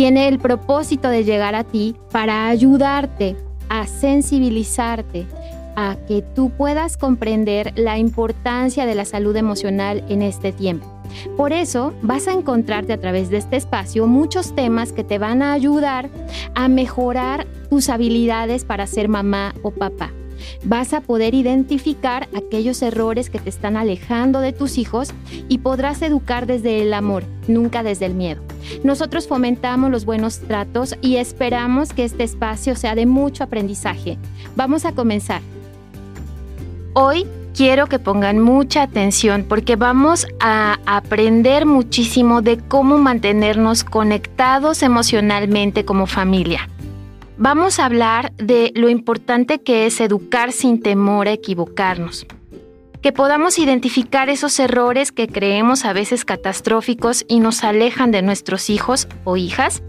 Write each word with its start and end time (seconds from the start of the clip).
tiene 0.00 0.28
el 0.28 0.38
propósito 0.38 1.10
de 1.10 1.24
llegar 1.24 1.54
a 1.54 1.62
ti 1.62 1.94
para 2.10 2.48
ayudarte 2.48 3.36
a 3.68 3.86
sensibilizarte 3.86 5.26
a 5.76 5.98
que 6.08 6.22
tú 6.22 6.48
puedas 6.48 6.96
comprender 6.96 7.74
la 7.76 7.98
importancia 7.98 8.86
de 8.86 8.94
la 8.94 9.04
salud 9.04 9.36
emocional 9.36 10.02
en 10.08 10.22
este 10.22 10.52
tiempo. 10.52 10.86
Por 11.36 11.52
eso 11.52 11.92
vas 12.00 12.28
a 12.28 12.32
encontrarte 12.32 12.94
a 12.94 12.98
través 12.98 13.28
de 13.28 13.36
este 13.36 13.56
espacio 13.56 14.06
muchos 14.06 14.54
temas 14.54 14.94
que 14.94 15.04
te 15.04 15.18
van 15.18 15.42
a 15.42 15.52
ayudar 15.52 16.08
a 16.54 16.68
mejorar 16.68 17.46
tus 17.68 17.90
habilidades 17.90 18.64
para 18.64 18.86
ser 18.86 19.06
mamá 19.10 19.54
o 19.62 19.70
papá. 19.70 20.14
Vas 20.64 20.92
a 20.92 21.00
poder 21.00 21.34
identificar 21.34 22.28
aquellos 22.34 22.82
errores 22.82 23.30
que 23.30 23.38
te 23.38 23.50
están 23.50 23.76
alejando 23.76 24.40
de 24.40 24.52
tus 24.52 24.78
hijos 24.78 25.12
y 25.48 25.58
podrás 25.58 26.02
educar 26.02 26.46
desde 26.46 26.82
el 26.82 26.92
amor, 26.94 27.24
nunca 27.48 27.82
desde 27.82 28.06
el 28.06 28.14
miedo. 28.14 28.42
Nosotros 28.84 29.26
fomentamos 29.26 29.90
los 29.90 30.04
buenos 30.04 30.40
tratos 30.40 30.96
y 31.00 31.16
esperamos 31.16 31.92
que 31.92 32.04
este 32.04 32.24
espacio 32.24 32.76
sea 32.76 32.94
de 32.94 33.06
mucho 33.06 33.44
aprendizaje. 33.44 34.18
Vamos 34.56 34.84
a 34.84 34.92
comenzar. 34.92 35.42
Hoy 36.92 37.26
quiero 37.54 37.86
que 37.86 37.98
pongan 37.98 38.40
mucha 38.40 38.82
atención 38.82 39.44
porque 39.48 39.76
vamos 39.76 40.26
a 40.40 40.78
aprender 40.86 41.66
muchísimo 41.66 42.42
de 42.42 42.58
cómo 42.58 42.98
mantenernos 42.98 43.84
conectados 43.84 44.82
emocionalmente 44.82 45.84
como 45.84 46.06
familia. 46.06 46.68
Vamos 47.42 47.78
a 47.78 47.86
hablar 47.86 48.32
de 48.36 48.70
lo 48.74 48.90
importante 48.90 49.62
que 49.62 49.86
es 49.86 49.98
educar 50.02 50.52
sin 50.52 50.78
temor 50.78 51.26
a 51.26 51.32
equivocarnos 51.32 52.26
que 53.00 53.12
podamos 53.12 53.58
identificar 53.58 54.28
esos 54.28 54.60
errores 54.60 55.10
que 55.10 55.26
creemos 55.26 55.86
a 55.86 55.94
veces 55.94 56.26
catastróficos 56.26 57.24
y 57.28 57.40
nos 57.40 57.64
alejan 57.64 58.10
de 58.10 58.20
nuestros 58.20 58.68
hijos 58.68 59.08
o 59.24 59.38
hijas 59.38 59.82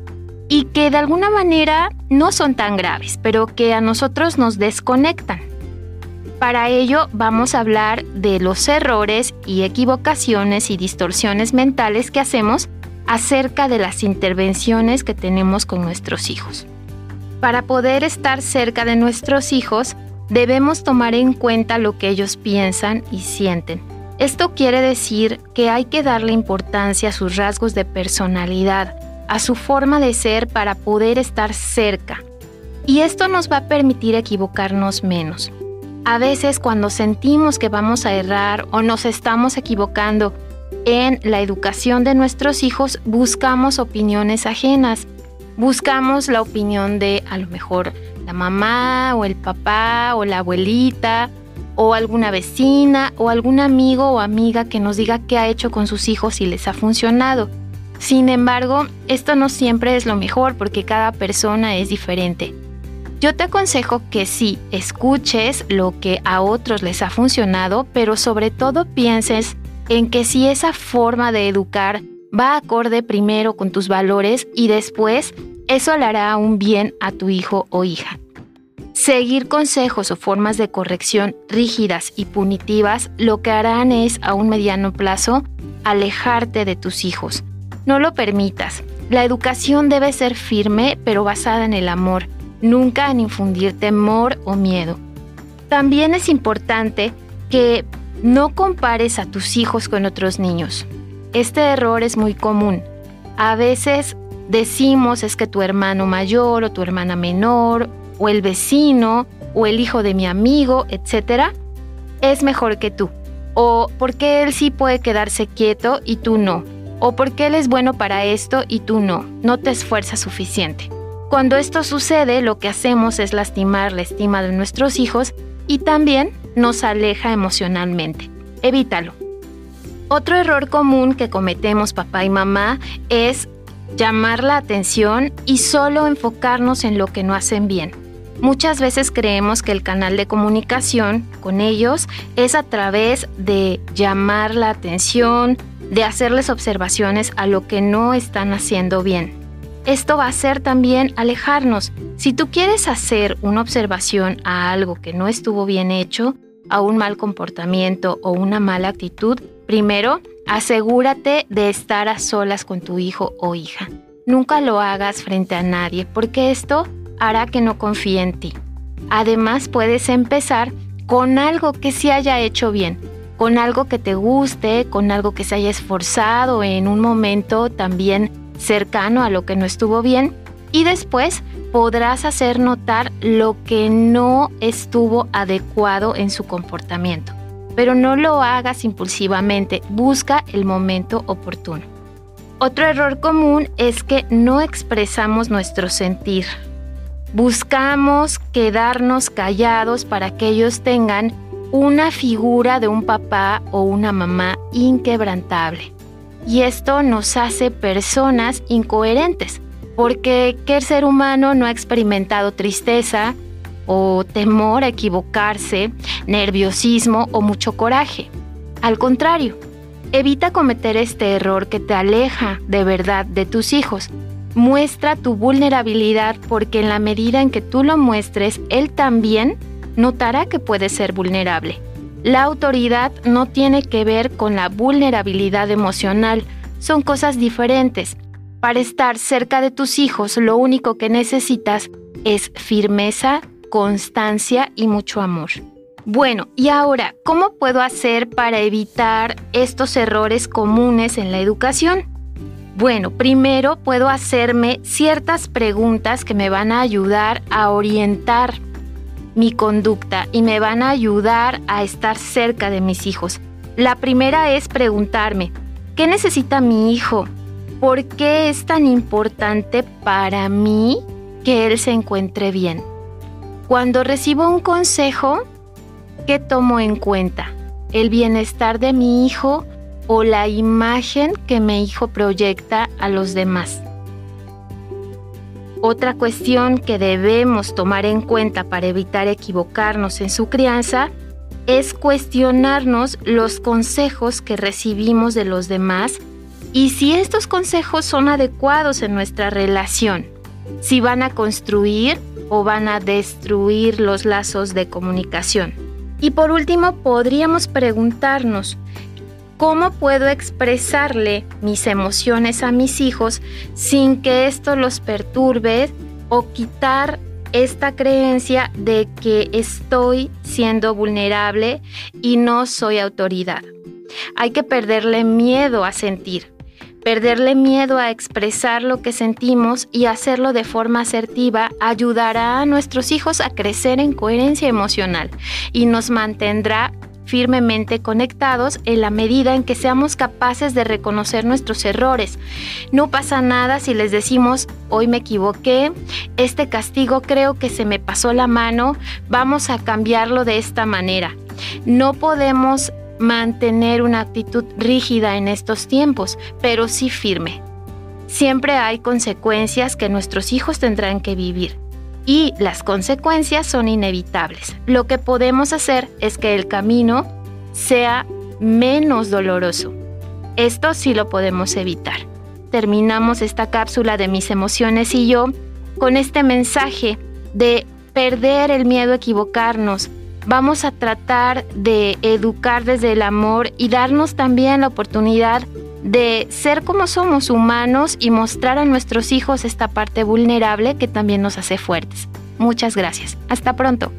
y 0.48 0.64
que 0.64 0.90
de 0.90 0.96
alguna 0.96 1.30
manera 1.30 1.90
no 2.10 2.32
son 2.32 2.56
tan 2.56 2.78
graves, 2.78 3.20
pero 3.22 3.48
que 3.48 3.74
a 3.74 3.82
nosotros 3.82 4.38
nos 4.38 4.58
desconectan. 4.58 5.42
Para 6.40 6.70
ello 6.70 7.10
vamos 7.12 7.54
a 7.54 7.60
hablar 7.60 8.06
de 8.06 8.40
los 8.40 8.66
errores 8.70 9.36
y 9.46 9.64
equivocaciones 9.64 10.72
y 10.72 10.78
distorsiones 10.78 11.54
mentales 11.54 12.12
que 12.12 12.22
hacemos 12.22 12.70
acerca 13.08 13.68
de 13.68 13.78
las 13.78 14.04
intervenciones 14.04 15.04
que 15.04 15.14
tenemos 15.14 15.66
con 15.66 15.82
nuestros 15.82 16.30
hijos. 16.30 16.66
Para 17.42 17.64
poder 17.64 18.04
estar 18.04 18.42
cerca 18.44 18.86
de 18.86 18.96
nuestros 18.96 19.52
hijos, 19.52 19.96
debemos 20.30 20.84
tomar 20.84 21.16
en 21.16 21.34
cuenta 21.34 21.80
lo 21.80 21.98
que 21.98 22.08
ellos 22.08 22.38
piensan 22.38 23.04
y 23.12 23.22
sienten. 23.22 23.82
Esto 24.20 24.54
quiere 24.54 24.80
decir 24.80 25.40
que 25.56 25.72
hay 25.72 25.86
que 25.86 26.04
darle 26.04 26.34
importancia 26.34 27.10
a 27.10 27.12
sus 27.12 27.38
rasgos 27.38 27.74
de 27.74 27.84
personalidad, 27.84 28.96
a 29.28 29.40
su 29.40 29.56
forma 29.56 30.00
de 30.00 30.14
ser 30.14 30.48
para 30.48 30.76
poder 30.76 31.18
estar 31.18 31.56
cerca. 31.56 32.24
Y 32.86 33.00
esto 33.00 33.28
nos 33.28 33.52
va 33.52 33.58
a 33.58 33.68
permitir 33.68 34.14
equivocarnos 34.14 35.04
menos. 35.04 35.52
A 36.06 36.20
veces 36.20 36.60
cuando 36.60 36.92
sentimos 36.92 37.58
que 37.58 37.70
vamos 37.70 38.06
a 38.06 38.14
errar 38.14 38.68
o 38.70 38.84
nos 38.84 39.06
estamos 39.06 39.58
equivocando 39.58 40.34
en 40.86 41.20
la 41.24 41.42
educación 41.42 42.04
de 42.04 42.14
nuestros 42.14 42.62
hijos, 42.62 43.00
buscamos 43.04 43.80
opiniones 43.80 44.46
ajenas. 44.46 45.08
Buscamos 45.62 46.28
la 46.28 46.42
opinión 46.42 46.98
de 46.98 47.24
a 47.30 47.38
lo 47.38 47.46
mejor 47.46 47.94
la 48.26 48.34
mamá 48.34 49.14
o 49.14 49.26
el 49.26 49.36
papá 49.36 50.16
o 50.16 50.26
la 50.26 50.40
abuelita 50.40 51.30
o 51.76 51.94
alguna 51.94 52.32
vecina 52.32 53.14
o 53.16 53.30
algún 53.30 53.60
amigo 53.60 54.10
o 54.10 54.20
amiga 54.20 54.66
que 54.66 54.80
nos 54.80 54.98
diga 54.98 55.20
qué 55.20 55.38
ha 55.38 55.48
hecho 55.48 55.70
con 55.70 55.86
sus 55.86 56.10
hijos 56.10 56.42
y 56.42 56.48
les 56.48 56.68
ha 56.68 56.74
funcionado. 56.74 57.48
Sin 58.00 58.28
embargo, 58.30 58.88
esto 59.08 59.36
no 59.36 59.50
siempre 59.50 59.96
es 59.96 60.08
lo 60.08 60.16
mejor 60.16 60.56
porque 60.56 60.84
cada 60.84 61.12
persona 61.12 61.78
es 61.78 61.90
diferente. 61.90 62.56
Yo 63.20 63.36
te 63.36 63.44
aconsejo 63.44 64.02
que 64.10 64.26
sí, 64.26 64.58
escuches 64.72 65.66
lo 65.70 65.94
que 66.00 66.22
a 66.26 66.42
otros 66.42 66.82
les 66.82 67.04
ha 67.04 67.12
funcionado, 67.12 67.86
pero 67.94 68.18
sobre 68.18 68.50
todo 68.50 68.86
pienses 68.86 69.56
en 69.90 70.10
que 70.10 70.26
si 70.26 70.48
esa 70.48 70.74
forma 70.74 71.32
de 71.32 71.48
educar 71.48 72.02
va 72.34 72.58
acorde 72.58 73.04
primero 73.04 73.56
con 73.56 73.72
tus 73.72 73.88
valores 73.88 74.48
y 74.56 74.68
después 74.68 75.36
eso 75.76 75.98
le 75.98 76.06
hará 76.06 76.36
un 76.38 76.60
bien 76.60 76.94
a 77.00 77.12
tu 77.12 77.30
hijo 77.30 77.68
o 77.70 77.84
hija. 77.84 78.20
Seguir 78.94 79.48
consejos 79.48 80.12
o 80.12 80.16
formas 80.16 80.58
de 80.58 80.70
corrección 80.70 81.36
rígidas 81.48 82.14
y 82.16 82.26
punitivas 82.26 83.10
lo 83.18 83.42
que 83.42 83.52
harán 83.52 83.92
es, 83.92 84.20
a 84.22 84.34
un 84.34 84.50
mediano 84.50 84.92
plazo, 84.92 85.44
alejarte 85.84 86.66
de 86.66 86.76
tus 86.76 87.06
hijos. 87.06 87.44
No 87.86 88.00
lo 88.00 88.14
permitas. 88.14 88.84
La 89.10 89.24
educación 89.24 89.90
debe 89.90 90.12
ser 90.14 90.36
firme 90.36 91.00
pero 91.04 91.24
basada 91.24 91.66
en 91.66 91.74
el 91.74 91.90
amor, 91.90 92.28
nunca 92.62 93.10
en 93.10 93.22
infundir 93.22 93.80
temor 93.80 94.40
o 94.46 94.56
miedo. 94.56 94.98
También 95.70 96.14
es 96.14 96.28
importante 96.28 97.14
que 97.50 97.86
no 98.22 98.54
compares 98.54 99.20
a 99.20 99.26
tus 99.26 99.58
hijos 99.58 99.90
con 99.90 100.06
otros 100.06 100.38
niños. 100.38 100.86
Este 101.34 101.62
error 101.62 102.04
es 102.04 102.18
muy 102.18 102.34
común. 102.34 102.84
A 103.38 103.56
veces 103.56 104.16
decimos 104.52 105.24
es 105.24 105.36
que 105.36 105.48
tu 105.48 105.62
hermano 105.62 106.06
mayor 106.06 106.64
o 106.64 106.72
tu 106.72 106.82
hermana 106.82 107.16
menor 107.16 107.90
o 108.20 108.30
el 108.30 108.42
vecino 108.42 109.26
o 109.54 109.66
el 109.66 109.80
hijo 109.80 110.04
de 110.04 110.14
mi 110.14 110.28
amigo, 110.28 110.86
etcétera, 110.90 111.54
es 112.22 112.44
mejor 112.44 112.78
que 112.78 112.92
tú. 112.92 113.10
O 113.54 113.90
porque 113.98 114.44
él 114.44 114.54
sí 114.54 114.70
puede 114.70 115.00
quedarse 115.00 115.48
quieto 115.48 116.02
y 116.06 116.18
tú 116.18 116.38
no. 116.38 116.64
O 117.00 117.16
porque 117.16 117.48
él 117.48 117.56
es 117.56 117.68
bueno 117.68 117.94
para 117.94 118.26
esto 118.26 118.64
y 118.68 118.82
tú 118.82 119.00
no. 119.00 119.26
No 119.42 119.58
te 119.58 119.72
esfuerzas 119.72 120.20
suficiente. 120.20 120.90
Cuando 121.30 121.56
esto 121.56 121.84
sucede, 121.84 122.42
lo 122.42 122.60
que 122.60 122.68
hacemos 122.68 123.20
es 123.20 123.34
lastimar 123.34 123.94
la 123.94 124.02
estima 124.02 124.44
de 124.44 124.52
nuestros 124.52 125.00
hijos 125.00 125.34
y 125.68 125.80
también 125.80 126.32
nos 126.56 126.84
aleja 126.84 127.32
emocionalmente. 127.32 128.30
Evítalo. 128.62 129.14
Otro 130.10 130.36
error 130.36 130.70
común 130.70 131.14
que 131.14 131.30
cometemos 131.30 131.94
papá 131.94 132.26
y 132.26 132.30
mamá 132.30 132.80
es 133.08 133.48
llamar 133.96 134.44
la 134.44 134.58
atención 134.58 135.32
y 135.46 135.58
solo 135.58 136.08
enfocarnos 136.08 136.84
en 136.84 136.98
lo 136.98 137.08
que 137.08 137.24
no 137.24 137.34
hacen 137.34 137.68
bien. 137.68 137.92
Muchas 138.40 138.80
veces 138.80 139.12
creemos 139.12 139.62
que 139.62 139.72
el 139.72 139.84
canal 139.84 140.18
de 140.18 140.26
comunicación 140.26 141.28
con 141.42 141.62
ellos 141.62 142.08
es 142.36 142.56
a 142.56 142.64
través 142.64 143.28
de 143.38 143.80
llamar 143.94 144.56
la 144.56 144.72
atención, 144.72 145.58
de 145.92 146.04
hacerles 146.04 146.50
observaciones 146.50 147.34
a 147.36 147.46
lo 147.46 147.68
que 147.68 147.82
no 147.82 148.14
están 148.16 148.52
haciendo 148.54 149.04
bien. 149.04 149.34
Esto 149.86 150.18
va 150.18 150.28
a 150.28 150.32
ser 150.32 150.60
también 150.60 151.14
alejarnos. 151.18 151.92
Si 152.18 152.34
tú 152.34 152.50
quieres 152.50 152.88
hacer 152.88 153.38
una 153.42 153.62
observación 153.62 154.42
a 154.44 154.72
algo 154.72 154.96
que 154.96 155.14
no 155.14 155.28
estuvo 155.28 155.66
bien 155.66 155.92
hecho, 155.92 156.36
a 156.70 156.82
un 156.82 156.98
mal 156.98 157.18
comportamiento 157.18 158.20
o 158.24 158.32
una 158.32 158.60
mala 158.60 158.88
actitud, 158.88 159.40
primero 159.68 160.22
Asegúrate 160.52 161.46
de 161.48 161.70
estar 161.70 162.10
a 162.10 162.20
solas 162.20 162.66
con 162.66 162.82
tu 162.82 163.00
hijo 163.00 163.34
o 163.40 163.56
hija. 163.56 163.88
Nunca 164.26 164.60
lo 164.60 164.82
hagas 164.82 165.24
frente 165.24 165.56
a 165.56 165.64
nadie 165.64 166.06
porque 166.06 166.52
esto 166.52 166.86
hará 167.22 167.46
que 167.46 167.62
no 167.62 167.78
confíe 167.78 168.22
en 168.22 168.38
ti. 168.38 168.54
Además 169.10 169.70
puedes 169.70 170.10
empezar 170.10 170.74
con 171.06 171.40
algo 171.40 171.72
que 171.72 171.94
se 171.94 172.12
haya 172.12 172.38
hecho 172.42 172.74
bien, 172.74 173.00
con 173.38 173.58
algo 173.58 173.86
que 173.86 173.98
te 173.98 174.14
guste, 174.14 174.88
con 174.90 175.10
algo 175.10 175.32
que 175.32 175.46
se 175.46 175.56
haya 175.56 175.70
esforzado 175.70 176.64
en 176.64 176.90
un 176.90 177.00
momento 177.00 177.70
también 177.70 178.30
cercano 178.60 179.24
a 179.24 179.30
lo 179.30 179.46
que 179.46 179.56
no 179.56 179.64
estuvo 179.64 180.02
bien 180.02 180.36
y 180.74 180.84
después 180.84 181.44
podrás 181.72 182.26
hacer 182.26 182.60
notar 182.60 183.14
lo 183.22 183.56
que 183.64 183.90
no 183.90 184.52
estuvo 184.60 185.30
adecuado 185.32 186.14
en 186.14 186.30
su 186.30 186.44
comportamiento 186.44 187.32
pero 187.76 187.96
no 187.96 188.16
lo 188.16 188.42
hagas 188.42 188.84
impulsivamente, 188.84 189.82
busca 189.90 190.44
el 190.52 190.66
momento 190.66 191.24
oportuno. 191.28 191.84
Otro 192.60 192.86
error 192.86 193.20
común 193.20 193.70
es 193.78 194.04
que 194.04 194.26
no 194.30 194.62
expresamos 194.62 195.50
nuestro 195.50 195.90
sentir. 195.90 196.46
Buscamos 197.34 198.38
quedarnos 198.38 199.30
callados 199.30 200.06
para 200.06 200.38
que 200.38 200.50
ellos 200.50 200.82
tengan 200.82 201.34
una 201.72 202.12
figura 202.12 202.80
de 202.80 202.88
un 202.88 203.04
papá 203.04 203.62
o 203.72 203.82
una 203.84 204.12
mamá 204.12 204.58
inquebrantable. 204.74 205.92
Y 206.46 206.62
esto 206.62 207.02
nos 207.02 207.38
hace 207.38 207.72
personas 207.72 208.62
incoherentes, 208.68 209.62
porque 209.96 210.58
¿qué 210.66 210.82
ser 210.82 211.06
humano 211.06 211.56
no 211.56 211.66
ha 211.66 211.72
experimentado 211.72 212.52
tristeza 212.52 213.36
o 213.86 214.24
temor 214.24 214.84
a 214.84 214.88
equivocarse, 214.88 215.92
nerviosismo 216.28 217.28
o 217.32 217.42
mucho 217.42 217.74
coraje? 217.74 218.30
Al 218.82 218.98
contrario, 218.98 219.58
evita 220.12 220.52
cometer 220.52 220.98
este 220.98 221.34
error 221.34 221.68
que 221.68 221.80
te 221.80 221.94
aleja 221.94 222.60
de 222.68 222.84
verdad 222.84 223.26
de 223.26 223.46
tus 223.46 223.74
hijos. 223.74 224.10
Muestra 224.56 225.16
tu 225.16 225.36
vulnerabilidad 225.36 226.36
porque 226.50 226.82
en 226.82 226.90
la 226.90 227.00
medida 227.00 227.42
en 227.42 227.52
que 227.52 227.62
tú 227.62 227.84
lo 227.84 227.98
muestres, 227.98 228.60
él 228.70 228.92
también 228.92 229.58
notará 229.96 230.46
que 230.46 230.60
puede 230.60 230.90
ser 230.90 231.14
vulnerable. 231.14 231.80
La 232.24 232.44
autoridad 232.44 233.12
no 233.24 233.48
tiene 233.48 233.82
que 233.82 234.04
ver 234.04 234.32
con 234.32 234.56
la 234.56 234.70
vulnerabilidad 234.70 235.72
emocional, 235.72 236.44
son 236.80 237.02
cosas 237.02 237.40
diferentes. 237.40 238.18
Para 238.60 238.80
estar 238.80 239.18
cerca 239.18 239.62
de 239.62 239.72
tus 239.72 239.98
hijos 239.98 240.38
lo 240.38 240.58
único 240.58 240.98
que 240.98 241.10
necesitas 241.10 241.90
es 242.24 242.52
firmeza, 242.56 243.42
constancia 243.72 244.72
y 244.76 244.86
mucho 244.86 245.20
amor. 245.22 245.50
Bueno, 246.06 246.50
y 246.56 246.70
ahora, 246.70 247.16
¿cómo 247.24 247.54
puedo 247.54 247.82
hacer 247.82 248.30
para 248.30 248.60
evitar 248.60 249.36
estos 249.54 249.96
errores 249.98 250.48
comunes 250.48 251.18
en 251.18 251.32
la 251.32 251.40
educación? 251.40 252.06
Bueno, 252.76 253.12
primero 253.12 253.78
puedo 253.78 254.10
hacerme 254.10 254.80
ciertas 254.84 255.48
preguntas 255.48 256.24
que 256.26 256.34
me 256.34 256.50
van 256.50 256.72
a 256.72 256.82
ayudar 256.82 257.42
a 257.50 257.70
orientar 257.70 258.56
mi 259.36 259.52
conducta 259.52 260.28
y 260.32 260.42
me 260.42 260.60
van 260.60 260.84
a 260.84 260.90
ayudar 260.90 261.62
a 261.68 261.84
estar 261.84 262.18
cerca 262.18 262.70
de 262.70 262.82
mis 262.82 263.08
hijos. 263.08 263.40
La 263.78 263.96
primera 263.96 264.52
es 264.54 264.68
preguntarme, 264.68 265.52
¿qué 265.96 266.08
necesita 266.08 266.62
mi 266.62 266.94
hijo? 266.94 267.26
¿Por 267.80 268.04
qué 268.06 268.50
es 268.50 268.66
tan 268.66 268.86
importante 268.86 269.84
para 270.04 270.50
mí 270.50 270.98
que 271.44 271.68
él 271.68 271.80
se 271.80 271.92
encuentre 271.92 272.52
bien? 272.52 272.91
Cuando 273.72 274.04
recibo 274.04 274.50
un 274.50 274.60
consejo, 274.60 275.44
¿qué 276.28 276.40
tomo 276.40 276.82
en 276.82 276.98
cuenta? 276.98 277.54
¿El 277.94 278.10
bienestar 278.10 278.80
de 278.80 278.92
mi 278.92 279.26
hijo 279.26 279.66
o 280.08 280.26
la 280.26 280.50
imagen 280.50 281.32
que 281.48 281.62
mi 281.62 281.82
hijo 281.82 282.10
proyecta 282.10 282.90
a 283.00 283.08
los 283.08 283.34
demás? 283.34 283.82
Otra 285.80 286.16
cuestión 286.16 286.80
que 286.80 287.00
debemos 287.00 287.74
tomar 287.74 288.06
en 288.06 288.20
cuenta 288.20 288.66
para 288.66 288.88
evitar 288.88 289.30
equivocarnos 289.30 290.20
en 290.20 290.30
su 290.30 290.50
crianza 290.50 291.10
es 291.66 291.94
cuestionarnos 291.94 293.20
los 293.24 293.62
consejos 293.62 294.42
que 294.42 294.58
recibimos 294.58 295.34
de 295.34 295.46
los 295.46 295.70
demás 295.70 296.20
y 296.74 296.90
si 296.90 297.14
estos 297.14 297.48
consejos 297.48 298.04
son 298.04 298.28
adecuados 298.28 299.02
en 299.02 299.14
nuestra 299.14 299.50
relación, 299.50 300.26
si 300.82 301.00
van 301.00 301.24
a 301.24 301.30
construir 301.30 302.20
o 302.54 302.66
van 302.66 302.90
a 302.90 303.00
destruir 303.00 304.02
los 304.02 304.26
lazos 304.26 304.74
de 304.74 304.90
comunicación. 304.90 305.74
Y 306.20 306.32
por 306.32 306.52
último, 306.52 306.98
podríamos 306.98 307.70
preguntarnos, 307.70 308.78
¿cómo 309.56 309.92
puedo 309.92 310.28
expresarle 310.28 311.46
mis 311.62 311.88
emociones 311.88 312.62
a 312.62 312.74
mis 312.74 313.00
hijos 313.00 313.42
sin 313.74 314.22
que 314.22 314.48
esto 314.48 314.76
los 314.76 315.00
perturbe 315.00 315.90
o 316.28 316.52
quitar 316.52 317.20
esta 317.54 317.96
creencia 317.96 318.70
de 318.78 319.08
que 319.22 319.50
estoy 319.54 320.30
siendo 320.44 320.94
vulnerable 320.94 321.82
y 322.22 322.36
no 322.36 322.66
soy 322.66 323.00
autoridad? 323.00 323.64
Hay 324.36 324.52
que 324.52 324.64
perderle 324.64 325.24
miedo 325.24 325.86
a 325.86 325.94
sentir. 325.94 326.52
Perderle 327.04 327.56
miedo 327.56 327.98
a 327.98 328.12
expresar 328.12 328.84
lo 328.84 329.02
que 329.02 329.12
sentimos 329.12 329.88
y 329.92 330.06
hacerlo 330.06 330.54
de 330.54 330.64
forma 330.64 331.02
asertiva 331.02 331.70
ayudará 331.80 332.62
a 332.62 332.66
nuestros 332.66 333.12
hijos 333.12 333.42
a 333.42 333.50
crecer 333.50 334.00
en 334.00 334.14
coherencia 334.14 334.68
emocional 334.68 335.32
y 335.74 335.88
nos 335.88 336.10
mantendrá 336.12 336.94
firmemente 337.26 338.02
conectados 338.02 338.80
en 338.86 339.02
la 339.02 339.10
medida 339.10 339.56
en 339.56 339.64
que 339.64 339.74
seamos 339.74 340.16
capaces 340.16 340.74
de 340.74 340.84
reconocer 340.84 341.46
nuestros 341.46 341.86
errores. 341.86 342.38
No 342.92 343.10
pasa 343.10 343.42
nada 343.42 343.80
si 343.80 343.94
les 343.94 344.12
decimos, 344.12 344.68
hoy 344.90 345.08
me 345.08 345.18
equivoqué, 345.18 345.94
este 346.38 346.70
castigo 346.70 347.22
creo 347.22 347.54
que 347.54 347.70
se 347.70 347.86
me 347.86 348.00
pasó 348.00 348.34
la 348.34 348.48
mano, 348.48 348.98
vamos 349.30 349.70
a 349.70 349.80
cambiarlo 349.80 350.46
de 350.46 350.58
esta 350.58 350.86
manera. 350.86 351.34
No 351.86 352.14
podemos 352.14 352.92
mantener 353.22 354.02
una 354.02 354.20
actitud 354.20 354.66
rígida 354.78 355.38
en 355.38 355.48
estos 355.48 355.88
tiempos, 355.88 356.38
pero 356.62 356.88
sí 356.88 357.10
firme. 357.10 357.62
Siempre 358.28 358.74
hay 358.74 359.00
consecuencias 359.00 359.96
que 359.96 360.10
nuestros 360.10 360.54
hijos 360.54 360.80
tendrán 360.80 361.20
que 361.22 361.36
vivir 361.36 361.78
y 362.26 362.54
las 362.60 362.84
consecuencias 362.84 363.68
son 363.68 363.88
inevitables. 363.88 364.76
Lo 364.86 365.08
que 365.08 365.18
podemos 365.18 365.74
hacer 365.74 366.10
es 366.20 366.38
que 366.38 366.56
el 366.56 366.68
camino 366.68 367.26
sea 367.74 368.26
menos 368.60 369.30
doloroso. 369.30 369.94
Esto 370.56 370.94
sí 370.94 371.14
lo 371.14 371.30
podemos 371.30 371.76
evitar. 371.76 372.28
Terminamos 372.70 373.42
esta 373.42 373.70
cápsula 373.70 374.18
de 374.18 374.28
mis 374.28 374.52
emociones 374.52 375.14
y 375.16 375.28
yo 375.28 375.48
con 375.98 376.16
este 376.16 376.44
mensaje 376.44 377.18
de 377.54 377.86
perder 378.14 378.72
el 378.72 378.86
miedo 378.86 379.14
a 379.14 379.16
equivocarnos, 379.16 380.10
vamos 380.46 380.86
a 380.86 380.92
tratar 380.92 381.66
de 381.76 382.18
educar 382.22 382.84
desde 382.84 383.12
el 383.14 383.22
amor 383.22 383.72
y 383.78 383.90
darnos 383.90 384.36
también 384.36 384.82
la 384.82 384.88
oportunidad 384.88 385.64
de 386.04 386.48
ser 386.50 386.84
como 386.84 387.08
somos 387.08 387.50
humanos 387.50 388.18
y 388.20 388.32
mostrar 388.32 388.78
a 388.78 388.86
nuestros 388.86 389.32
hijos 389.32 389.66
esta 389.66 389.88
parte 389.88 390.24
vulnerable 390.24 390.98
que 390.98 391.08
también 391.08 391.42
nos 391.42 391.58
hace 391.58 391.78
fuertes. 391.78 392.28
Muchas 392.58 392.96
gracias. 392.96 393.38
Hasta 393.50 393.76
pronto. 393.76 394.12